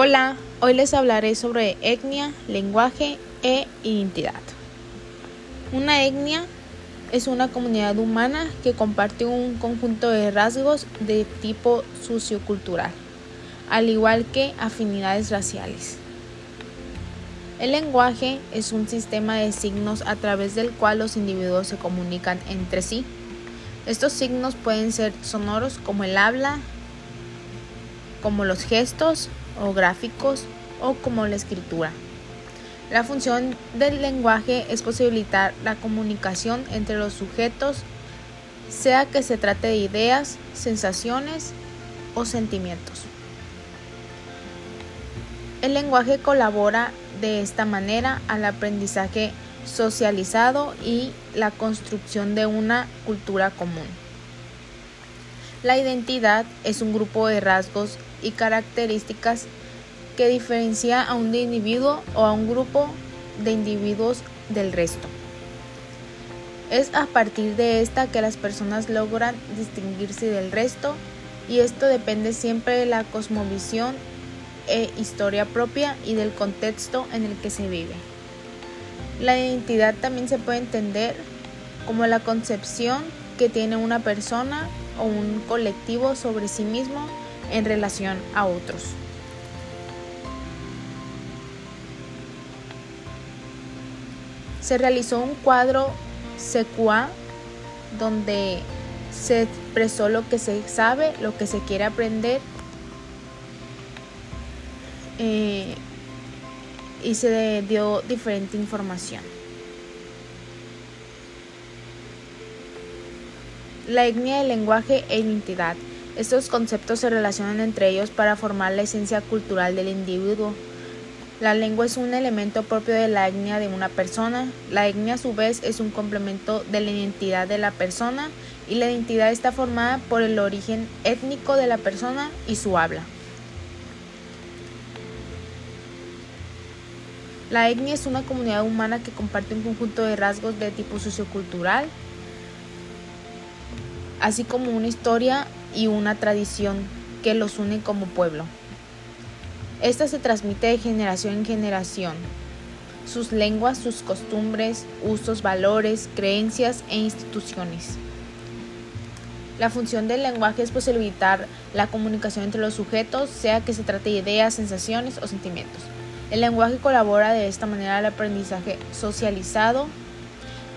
[0.00, 4.40] Hola, hoy les hablaré sobre etnia, lenguaje e identidad.
[5.72, 6.44] Una etnia
[7.10, 12.92] es una comunidad humana que comparte un conjunto de rasgos de tipo sociocultural,
[13.70, 15.96] al igual que afinidades raciales.
[17.58, 22.38] El lenguaje es un sistema de signos a través del cual los individuos se comunican
[22.48, 23.04] entre sí.
[23.84, 26.58] Estos signos pueden ser sonoros como el habla,
[28.22, 29.28] como los gestos
[29.60, 30.44] o gráficos
[30.80, 31.90] o como la escritura.
[32.90, 37.78] La función del lenguaje es posibilitar la comunicación entre los sujetos,
[38.70, 41.52] sea que se trate de ideas, sensaciones
[42.14, 43.02] o sentimientos.
[45.60, 49.32] El lenguaje colabora de esta manera al aprendizaje
[49.66, 53.86] socializado y la construcción de una cultura común.
[55.62, 59.46] La identidad es un grupo de rasgos y características
[60.16, 62.88] que diferencia a un individuo o a un grupo
[63.42, 65.08] de individuos del resto.
[66.70, 70.94] Es a partir de esta que las personas logran distinguirse del resto
[71.48, 73.96] y esto depende siempre de la cosmovisión
[74.68, 77.94] e historia propia y del contexto en el que se vive.
[79.20, 81.16] La identidad también se puede entender
[81.86, 83.02] como la concepción
[83.38, 87.06] que tiene una persona o un colectivo sobre sí mismo
[87.50, 88.82] en relación a otros.
[94.60, 95.90] Se realizó un cuadro
[96.36, 97.08] secua
[97.98, 98.58] donde
[99.10, 102.40] se expresó lo que se sabe, lo que se quiere aprender
[105.18, 105.74] eh,
[107.02, 109.22] y se dio diferente información.
[113.88, 115.74] La etnia del lenguaje e identidad.
[116.14, 120.52] Estos conceptos se relacionan entre ellos para formar la esencia cultural del individuo.
[121.40, 124.46] La lengua es un elemento propio de la etnia de una persona.
[124.70, 128.28] La etnia a su vez es un complemento de la identidad de la persona
[128.68, 133.04] y la identidad está formada por el origen étnico de la persona y su habla.
[137.50, 141.86] La etnia es una comunidad humana que comparte un conjunto de rasgos de tipo sociocultural,
[144.20, 146.78] así como una historia y una tradición
[147.22, 148.44] que los une como pueblo.
[149.82, 152.14] Esta se transmite de generación en generación.
[153.06, 157.96] Sus lenguas, sus costumbres, usos, valores, creencias e instituciones.
[159.58, 164.10] La función del lenguaje es posibilitar la comunicación entre los sujetos, sea que se trate
[164.10, 165.82] de ideas, sensaciones o sentimientos.
[166.30, 169.88] El lenguaje colabora de esta manera al aprendizaje socializado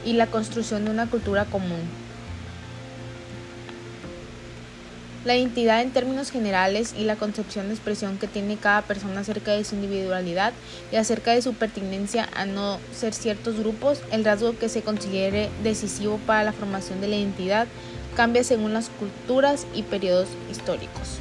[0.05, 1.81] y la construcción de una cultura común.
[5.23, 9.51] La identidad en términos generales y la concepción de expresión que tiene cada persona acerca
[9.51, 10.51] de su individualidad
[10.91, 15.51] y acerca de su pertinencia a no ser ciertos grupos, el rasgo que se considere
[15.61, 17.67] decisivo para la formación de la identidad
[18.15, 21.19] cambia según las culturas y periodos históricos.